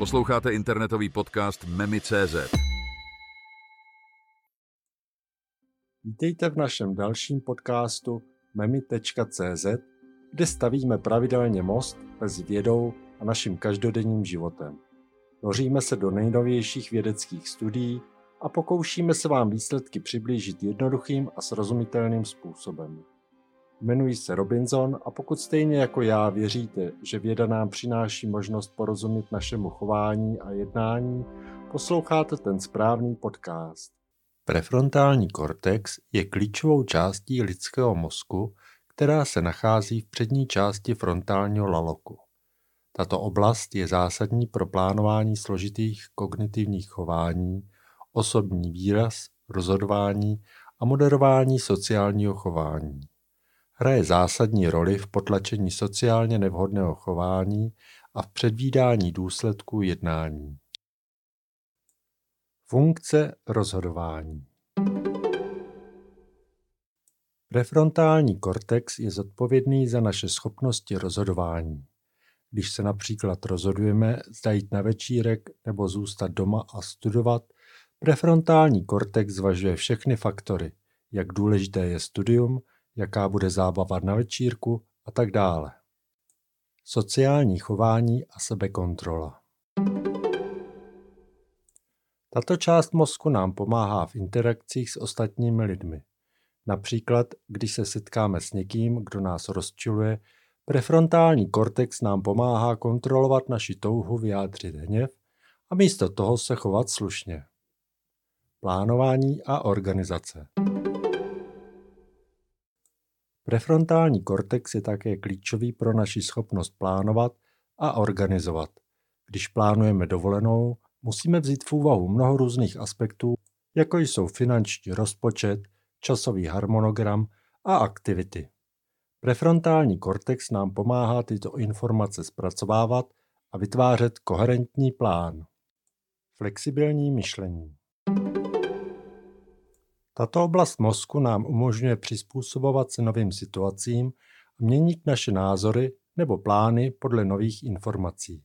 Posloucháte 0.00 0.52
internetový 0.52 1.08
podcast 1.08 1.64
Memi.cz. 1.64 2.34
Vítejte 6.04 6.50
v 6.50 6.56
našem 6.56 6.94
dalším 6.94 7.40
podcastu 7.40 8.22
memi.cz, 8.54 9.66
kde 10.32 10.46
stavíme 10.46 10.98
pravidelně 10.98 11.62
most 11.62 11.98
mezi 12.20 12.42
vědou 12.42 12.92
a 13.20 13.24
naším 13.24 13.56
každodenním 13.56 14.24
životem. 14.24 14.78
Noříme 15.42 15.80
se 15.80 15.96
do 15.96 16.10
nejnovějších 16.10 16.90
vědeckých 16.90 17.48
studií 17.48 18.00
a 18.40 18.48
pokoušíme 18.48 19.14
se 19.14 19.28
vám 19.28 19.50
výsledky 19.50 20.00
přiblížit 20.00 20.62
jednoduchým 20.62 21.30
a 21.36 21.40
srozumitelným 21.40 22.24
způsobem. 22.24 23.04
Jmenuji 23.80 24.16
se 24.16 24.34
Robinson 24.34 24.98
a 25.04 25.10
pokud 25.10 25.40
stejně 25.40 25.76
jako 25.76 26.02
já 26.02 26.28
věříte, 26.28 26.92
že 27.02 27.18
věda 27.18 27.46
nám 27.46 27.68
přináší 27.68 28.26
možnost 28.26 28.72
porozumět 28.76 29.32
našemu 29.32 29.70
chování 29.70 30.40
a 30.40 30.50
jednání, 30.50 31.24
posloucháte 31.72 32.36
ten 32.36 32.60
správný 32.60 33.16
podcast. 33.16 33.92
Prefrontální 34.44 35.28
kortex 35.28 36.00
je 36.12 36.24
klíčovou 36.24 36.82
částí 36.82 37.42
lidského 37.42 37.94
mozku, 37.94 38.54
která 38.88 39.24
se 39.24 39.42
nachází 39.42 40.00
v 40.00 40.10
přední 40.10 40.46
části 40.46 40.94
frontálního 40.94 41.66
laloku. 41.66 42.18
Tato 42.92 43.20
oblast 43.20 43.74
je 43.74 43.86
zásadní 43.88 44.46
pro 44.46 44.66
plánování 44.66 45.36
složitých 45.36 46.02
kognitivních 46.14 46.90
chování, 46.90 47.60
osobní 48.12 48.72
výraz, 48.72 49.26
rozhodování 49.48 50.42
a 50.80 50.84
moderování 50.84 51.58
sociálního 51.58 52.34
chování. 52.34 53.09
Hraje 53.82 54.04
zásadní 54.04 54.66
roli 54.66 54.98
v 54.98 55.06
potlačení 55.06 55.70
sociálně 55.70 56.38
nevhodného 56.38 56.94
chování 56.94 57.72
a 58.14 58.22
v 58.22 58.28
předvídání 58.28 59.12
důsledků 59.12 59.82
jednání. 59.82 60.58
Funkce 62.66 63.34
rozhodování 63.46 64.46
Prefrontální 67.48 68.40
kortex 68.40 68.98
je 68.98 69.10
zodpovědný 69.10 69.88
za 69.88 70.00
naše 70.00 70.28
schopnosti 70.28 70.96
rozhodování. 70.96 71.84
Když 72.50 72.72
se 72.72 72.82
například 72.82 73.46
rozhodujeme, 73.46 74.22
zda 74.38 74.52
jít 74.52 74.72
na 74.72 74.82
večírek 74.82 75.50
nebo 75.66 75.88
zůstat 75.88 76.30
doma 76.30 76.64
a 76.74 76.82
studovat, 76.82 77.42
prefrontální 77.98 78.84
kortex 78.84 79.34
zvažuje 79.34 79.76
všechny 79.76 80.16
faktory, 80.16 80.72
jak 81.12 81.26
důležité 81.32 81.86
je 81.86 82.00
studium, 82.00 82.60
jaká 82.96 83.28
bude 83.28 83.50
zábava 83.50 84.00
na 84.00 84.14
večírku 84.14 84.82
a 85.04 85.10
tak 85.10 85.30
dále. 85.30 85.72
Sociální 86.84 87.58
chování 87.58 88.26
a 88.26 88.38
sebekontrola. 88.38 89.40
Tato 92.30 92.56
část 92.56 92.92
mozku 92.92 93.28
nám 93.28 93.52
pomáhá 93.52 94.06
v 94.06 94.16
interakcích 94.16 94.90
s 94.90 94.96
ostatními 94.96 95.64
lidmi. 95.64 96.02
Například, 96.66 97.26
když 97.48 97.74
se 97.74 97.84
setkáme 97.84 98.40
s 98.40 98.52
někým, 98.52 99.04
kdo 99.04 99.20
nás 99.20 99.48
rozčiluje, 99.48 100.20
prefrontální 100.64 101.50
kortex 101.50 102.00
nám 102.00 102.22
pomáhá 102.22 102.76
kontrolovat 102.76 103.48
naši 103.48 103.74
touhu 103.74 104.18
vyjádřit 104.18 104.74
hněv 104.76 105.10
a 105.70 105.74
místo 105.74 106.08
toho 106.08 106.38
se 106.38 106.56
chovat 106.56 106.90
slušně. 106.90 107.44
Plánování 108.60 109.42
a 109.42 109.64
organizace. 109.64 110.46
Prefrontální 113.50 114.22
kortex 114.22 114.74
je 114.74 114.82
také 114.82 115.16
klíčový 115.16 115.72
pro 115.72 115.92
naši 115.92 116.22
schopnost 116.22 116.74
plánovat 116.78 117.32
a 117.78 117.92
organizovat. 117.92 118.70
Když 119.30 119.48
plánujeme 119.48 120.06
dovolenou, 120.06 120.76
musíme 121.02 121.40
vzít 121.40 121.64
v 121.64 121.72
úvahu 121.72 122.08
mnoho 122.08 122.36
různých 122.36 122.76
aspektů, 122.76 123.34
jako 123.74 123.98
jsou 123.98 124.26
finanční 124.26 124.92
rozpočet, 124.92 125.60
časový 126.00 126.46
harmonogram 126.46 127.26
a 127.64 127.76
aktivity. 127.76 128.48
Prefrontální 129.20 129.98
kortex 129.98 130.50
nám 130.50 130.70
pomáhá 130.70 131.22
tyto 131.22 131.56
informace 131.56 132.24
zpracovávat 132.24 133.06
a 133.52 133.58
vytvářet 133.58 134.18
koherentní 134.18 134.92
plán. 134.92 135.46
Flexibilní 136.36 137.10
myšlení. 137.10 137.79
Tato 140.20 140.44
oblast 140.44 140.80
mozku 140.80 141.20
nám 141.20 141.46
umožňuje 141.46 141.96
přizpůsobovat 141.96 142.90
se 142.90 143.02
novým 143.02 143.32
situacím 143.32 144.12
a 144.60 144.64
měnit 144.64 145.06
naše 145.06 145.32
názory 145.32 145.92
nebo 146.16 146.38
plány 146.38 146.90
podle 146.90 147.24
nových 147.24 147.62
informací. 147.64 148.42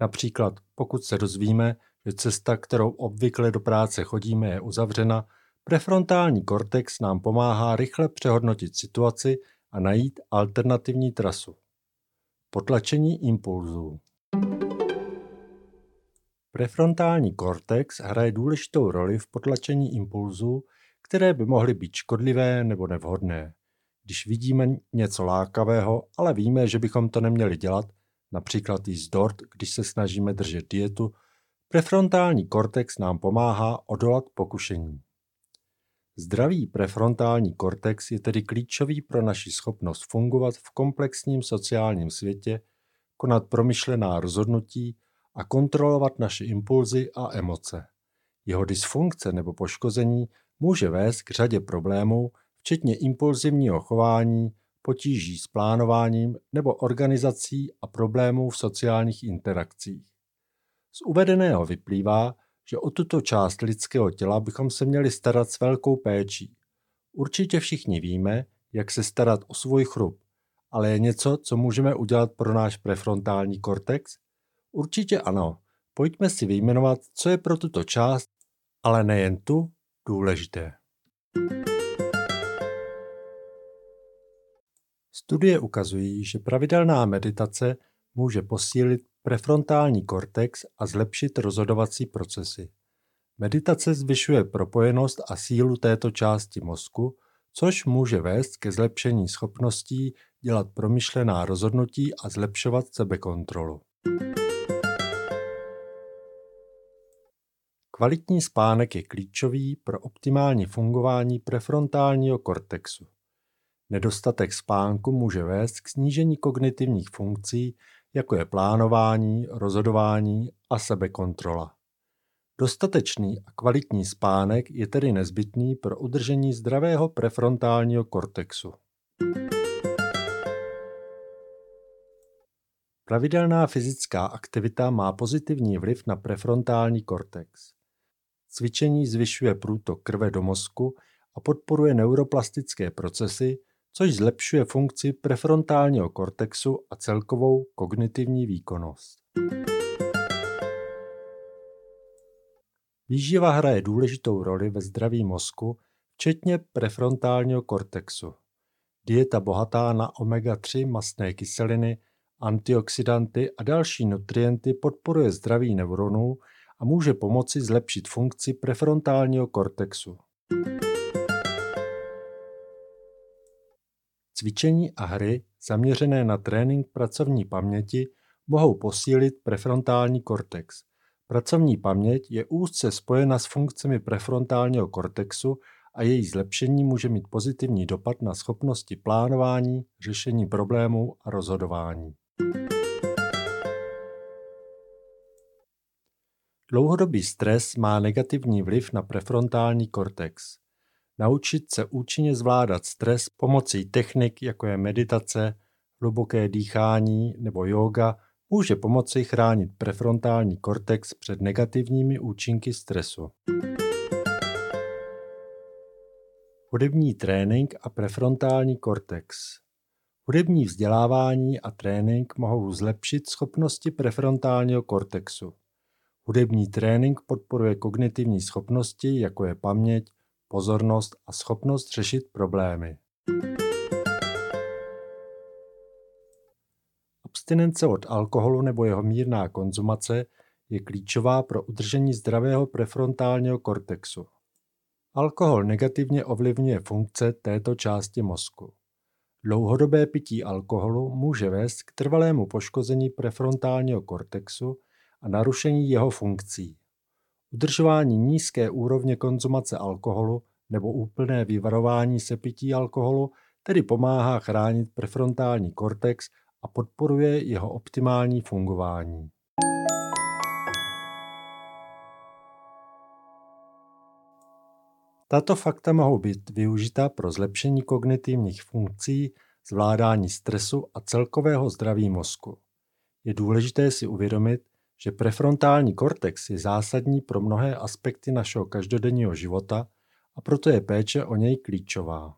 Například 0.00 0.54
pokud 0.74 1.04
se 1.04 1.18
dozvíme, 1.18 1.76
že 2.06 2.12
cesta, 2.12 2.56
kterou 2.56 2.90
obvykle 2.90 3.50
do 3.50 3.60
práce 3.60 4.04
chodíme, 4.04 4.48
je 4.48 4.60
uzavřena, 4.60 5.26
prefrontální 5.64 6.44
kortex 6.44 7.00
nám 7.00 7.20
pomáhá 7.20 7.76
rychle 7.76 8.08
přehodnotit 8.08 8.76
situaci 8.76 9.36
a 9.72 9.80
najít 9.80 10.20
alternativní 10.30 11.12
trasu. 11.12 11.56
Potlačení 12.50 13.24
impulzů 13.24 14.00
Prefrontální 16.52 17.34
kortex 17.34 18.00
hraje 18.00 18.32
důležitou 18.32 18.90
roli 18.90 19.18
v 19.18 19.26
potlačení 19.30 19.94
impulzů, 19.94 20.64
které 21.08 21.34
by 21.34 21.46
mohly 21.46 21.74
být 21.74 21.94
škodlivé 21.94 22.64
nebo 22.64 22.86
nevhodné. 22.86 23.54
Když 24.04 24.26
vidíme 24.26 24.66
něco 24.92 25.24
lákavého, 25.24 26.02
ale 26.18 26.34
víme, 26.34 26.68
že 26.68 26.78
bychom 26.78 27.08
to 27.08 27.20
neměli 27.20 27.56
dělat, 27.56 27.86
například 28.32 28.88
jíst 28.88 29.08
dort, 29.08 29.36
když 29.56 29.74
se 29.74 29.84
snažíme 29.84 30.32
držet 30.32 30.64
dietu, 30.70 31.12
prefrontální 31.68 32.48
kortex 32.48 32.98
nám 32.98 33.18
pomáhá 33.18 33.88
odolat 33.88 34.24
pokušení. 34.34 35.00
Zdravý 36.16 36.66
prefrontální 36.66 37.54
kortex 37.54 38.10
je 38.10 38.20
tedy 38.20 38.42
klíčový 38.42 39.02
pro 39.02 39.22
naši 39.22 39.50
schopnost 39.50 40.02
fungovat 40.10 40.54
v 40.54 40.70
komplexním 40.74 41.42
sociálním 41.42 42.10
světě, 42.10 42.60
konat 43.16 43.48
promyšlená 43.48 44.20
rozhodnutí 44.20 44.96
a 45.34 45.44
kontrolovat 45.44 46.18
naše 46.18 46.44
impulzy 46.44 47.10
a 47.16 47.38
emoce. 47.38 47.86
Jeho 48.46 48.64
dysfunkce 48.64 49.32
nebo 49.32 49.52
poškození 49.52 50.28
může 50.60 50.90
vést 50.90 51.22
k 51.22 51.30
řadě 51.30 51.60
problémů, 51.60 52.30
včetně 52.60 52.96
impulzivního 52.96 53.80
chování, 53.80 54.50
potíží 54.82 55.38
s 55.38 55.46
plánováním 55.46 56.36
nebo 56.52 56.74
organizací 56.74 57.72
a 57.82 57.86
problémů 57.86 58.50
v 58.50 58.56
sociálních 58.56 59.24
interakcích. 59.24 60.06
Z 60.92 61.00
uvedeného 61.06 61.66
vyplývá, 61.66 62.34
že 62.70 62.78
o 62.78 62.90
tuto 62.90 63.20
část 63.20 63.62
lidského 63.62 64.10
těla 64.10 64.40
bychom 64.40 64.70
se 64.70 64.84
měli 64.84 65.10
starat 65.10 65.50
s 65.50 65.60
velkou 65.60 65.96
péčí. 65.96 66.54
Určitě 67.12 67.60
všichni 67.60 68.00
víme, 68.00 68.44
jak 68.72 68.90
se 68.90 69.02
starat 69.02 69.40
o 69.46 69.54
svůj 69.54 69.84
chrup, 69.84 70.20
ale 70.70 70.90
je 70.90 70.98
něco, 70.98 71.36
co 71.36 71.56
můžeme 71.56 71.94
udělat 71.94 72.32
pro 72.32 72.54
náš 72.54 72.76
prefrontální 72.76 73.60
kortex? 73.60 74.12
Určitě 74.72 75.20
ano. 75.20 75.58
Pojďme 75.94 76.30
si 76.30 76.46
vyjmenovat, 76.46 76.98
co 77.14 77.28
je 77.28 77.38
pro 77.38 77.56
tuto 77.56 77.84
část, 77.84 78.30
ale 78.82 79.04
nejen 79.04 79.36
tu, 79.36 79.70
důležité. 80.08 80.72
Studie 85.12 85.58
ukazují, 85.58 86.24
že 86.24 86.38
pravidelná 86.38 87.06
meditace 87.06 87.76
může 88.14 88.42
posílit 88.42 89.00
prefrontální 89.22 90.04
kortex 90.04 90.60
a 90.78 90.86
zlepšit 90.86 91.38
rozhodovací 91.38 92.06
procesy. 92.06 92.70
Meditace 93.38 93.94
zvyšuje 93.94 94.44
propojenost 94.44 95.20
a 95.30 95.36
sílu 95.36 95.76
této 95.76 96.10
části 96.10 96.60
mozku, 96.60 97.16
což 97.52 97.84
může 97.84 98.20
vést 98.20 98.56
ke 98.56 98.72
zlepšení 98.72 99.28
schopností 99.28 100.14
dělat 100.40 100.66
promyšlená 100.74 101.44
rozhodnutí 101.44 102.14
a 102.24 102.28
zlepšovat 102.28 102.84
sebekontrolu. 102.94 103.80
Kvalitní 107.96 108.42
spánek 108.42 108.94
je 108.94 109.02
klíčový 109.02 109.76
pro 109.76 110.00
optimální 110.00 110.66
fungování 110.66 111.38
prefrontálního 111.38 112.38
kortexu. 112.38 113.06
Nedostatek 113.90 114.52
spánku 114.52 115.12
může 115.12 115.42
vést 115.42 115.80
k 115.80 115.88
snížení 115.88 116.36
kognitivních 116.36 117.08
funkcí, 117.10 117.76
jako 118.14 118.36
je 118.36 118.44
plánování, 118.44 119.46
rozhodování 119.46 120.48
a 120.70 120.78
sebekontrola. 120.78 121.74
Dostatečný 122.60 123.40
a 123.46 123.52
kvalitní 123.52 124.04
spánek 124.04 124.70
je 124.70 124.86
tedy 124.86 125.12
nezbytný 125.12 125.74
pro 125.74 125.98
udržení 125.98 126.52
zdravého 126.52 127.08
prefrontálního 127.08 128.04
kortexu. 128.04 128.72
Pravidelná 133.04 133.66
fyzická 133.66 134.26
aktivita 134.26 134.90
má 134.90 135.12
pozitivní 135.12 135.78
vliv 135.78 136.02
na 136.06 136.16
prefrontální 136.16 137.02
kortex. 137.02 137.75
Cvičení 138.48 139.06
zvyšuje 139.06 139.54
průtok 139.54 140.02
krve 140.02 140.30
do 140.30 140.42
mozku 140.42 140.94
a 141.34 141.40
podporuje 141.40 141.94
neuroplastické 141.94 142.90
procesy, 142.90 143.58
což 143.92 144.14
zlepšuje 144.14 144.64
funkci 144.64 145.12
prefrontálního 145.12 146.10
kortexu 146.10 146.78
a 146.90 146.96
celkovou 146.96 147.64
kognitivní 147.74 148.46
výkonnost. 148.46 149.18
Výživa 153.08 153.50
hraje 153.50 153.82
důležitou 153.82 154.42
roli 154.42 154.70
ve 154.70 154.80
zdraví 154.80 155.24
mozku, 155.24 155.78
včetně 156.14 156.58
prefrontálního 156.72 157.62
kortexu. 157.62 158.34
Dieta 159.06 159.40
bohatá 159.40 159.92
na 159.92 160.10
omega-3 160.20 160.90
mastné 160.90 161.34
kyseliny, 161.34 161.98
antioxidanty 162.40 163.50
a 163.58 163.62
další 163.62 164.06
nutrienty 164.06 164.74
podporuje 164.74 165.30
zdraví 165.30 165.74
neuronů 165.74 166.36
a 166.78 166.84
může 166.84 167.14
pomoci 167.14 167.60
zlepšit 167.60 168.08
funkci 168.08 168.54
prefrontálního 168.54 169.46
kortexu. 169.46 170.18
Cvičení 174.34 174.92
a 174.96 175.04
hry 175.04 175.44
zaměřené 175.68 176.24
na 176.24 176.38
trénink 176.38 176.86
pracovní 176.92 177.44
paměti 177.44 178.08
mohou 178.48 178.74
posílit 178.74 179.34
prefrontální 179.42 180.22
kortex. 180.22 180.82
Pracovní 181.26 181.76
paměť 181.76 182.30
je 182.30 182.44
úzce 182.44 182.90
spojena 182.90 183.38
s 183.38 183.46
funkcemi 183.46 183.98
prefrontálního 183.98 184.88
kortexu 184.88 185.58
a 185.94 186.02
její 186.02 186.26
zlepšení 186.26 186.84
může 186.84 187.08
mít 187.08 187.28
pozitivní 187.30 187.86
dopad 187.86 188.22
na 188.22 188.34
schopnosti 188.34 188.96
plánování, 188.96 189.84
řešení 190.04 190.46
problémů 190.46 191.14
a 191.24 191.30
rozhodování. 191.30 192.14
Dlouhodobý 196.70 197.22
stres 197.22 197.76
má 197.76 198.00
negativní 198.00 198.62
vliv 198.62 198.92
na 198.92 199.02
prefrontální 199.02 199.88
kortex. 199.88 200.58
Naučit 201.18 201.74
se 201.74 201.84
účinně 201.84 202.34
zvládat 202.34 202.84
stres 202.84 203.28
pomocí 203.28 203.84
technik, 203.84 204.42
jako 204.42 204.66
je 204.66 204.76
meditace, 204.76 205.54
hluboké 206.00 206.48
dýchání 206.48 207.34
nebo 207.38 207.66
yoga, 207.66 208.16
může 208.50 208.76
pomoci 208.76 209.24
chránit 209.24 209.70
prefrontální 209.78 210.56
kortex 210.56 211.14
před 211.14 211.40
negativními 211.40 212.18
účinky 212.18 212.72
stresu. 212.72 213.30
Hudební 216.70 217.14
trénink 217.14 217.74
a 217.80 217.90
prefrontální 217.90 218.78
kortex. 218.78 219.36
Hudební 220.24 220.64
vzdělávání 220.64 221.60
a 221.60 221.70
trénink 221.70 222.38
mohou 222.38 222.72
zlepšit 222.72 223.30
schopnosti 223.30 223.90
prefrontálního 223.90 224.82
kortexu. 224.82 225.54
Hudební 226.28 226.66
trénink 226.66 227.20
podporuje 227.26 227.74
kognitivní 227.74 228.40
schopnosti, 228.40 229.20
jako 229.20 229.44
je 229.44 229.54
paměť, 229.54 230.12
pozornost 230.48 231.16
a 231.26 231.32
schopnost 231.32 231.94
řešit 231.94 232.22
problémy. 232.32 232.98
Abstinence 237.24 237.86
od 237.86 238.06
alkoholu 238.08 238.62
nebo 238.62 238.84
jeho 238.84 239.02
mírná 239.02 239.48
konzumace 239.48 240.26
je 240.68 240.80
klíčová 240.80 241.42
pro 241.42 241.62
udržení 241.62 242.12
zdravého 242.12 242.66
prefrontálního 242.66 243.58
kortexu. 243.58 244.26
Alkohol 245.14 245.64
negativně 245.64 246.24
ovlivňuje 246.24 246.80
funkce 246.80 247.32
této 247.32 247.74
části 247.74 248.22
mozku. 248.22 248.72
Dlouhodobé 249.44 250.06
pití 250.06 250.44
alkoholu 250.44 251.14
může 251.14 251.50
vést 251.50 251.82
k 251.82 251.92
trvalému 251.94 252.46
poškození 252.46 253.10
prefrontálního 253.10 254.02
kortexu 254.02 254.78
a 255.26 255.28
narušení 255.28 255.90
jeho 255.90 256.10
funkcí. 256.10 256.76
Udržování 257.52 258.18
nízké 258.18 258.70
úrovně 258.70 259.16
konzumace 259.16 259.78
alkoholu 259.78 260.42
nebo 260.70 260.92
úplné 260.92 261.44
vyvarování 261.44 262.20
se 262.20 262.36
pití 262.36 262.74
alkoholu 262.74 263.30
tedy 263.62 263.82
pomáhá 263.82 264.38
chránit 264.38 264.88
prefrontální 264.94 265.72
kortex 265.72 266.26
a 266.62 266.68
podporuje 266.68 267.44
jeho 267.44 267.70
optimální 267.70 268.40
fungování. 268.40 269.30
Tato 275.28 275.56
fakta 275.56 275.92
mohou 275.92 276.18
být 276.18 276.50
využita 276.50 277.08
pro 277.08 277.32
zlepšení 277.32 277.82
kognitivních 277.82 278.62
funkcí, 278.62 279.32
zvládání 279.68 280.28
stresu 280.28 280.84
a 280.94 281.00
celkového 281.00 281.70
zdraví 281.70 282.10
mozku. 282.10 282.58
Je 283.24 283.34
důležité 283.34 283.90
si 283.90 284.06
uvědomit, 284.06 284.60
že 284.98 285.12
prefrontální 285.12 285.94
kortex 285.94 286.50
je 286.50 286.58
zásadní 286.58 287.20
pro 287.20 287.40
mnohé 287.40 287.76
aspekty 287.76 288.32
našeho 288.32 288.66
každodenního 288.66 289.34
života 289.34 289.88
a 290.36 290.40
proto 290.40 290.70
je 290.70 290.80
péče 290.80 291.24
o 291.24 291.36
něj 291.36 291.56
klíčová. 291.56 292.36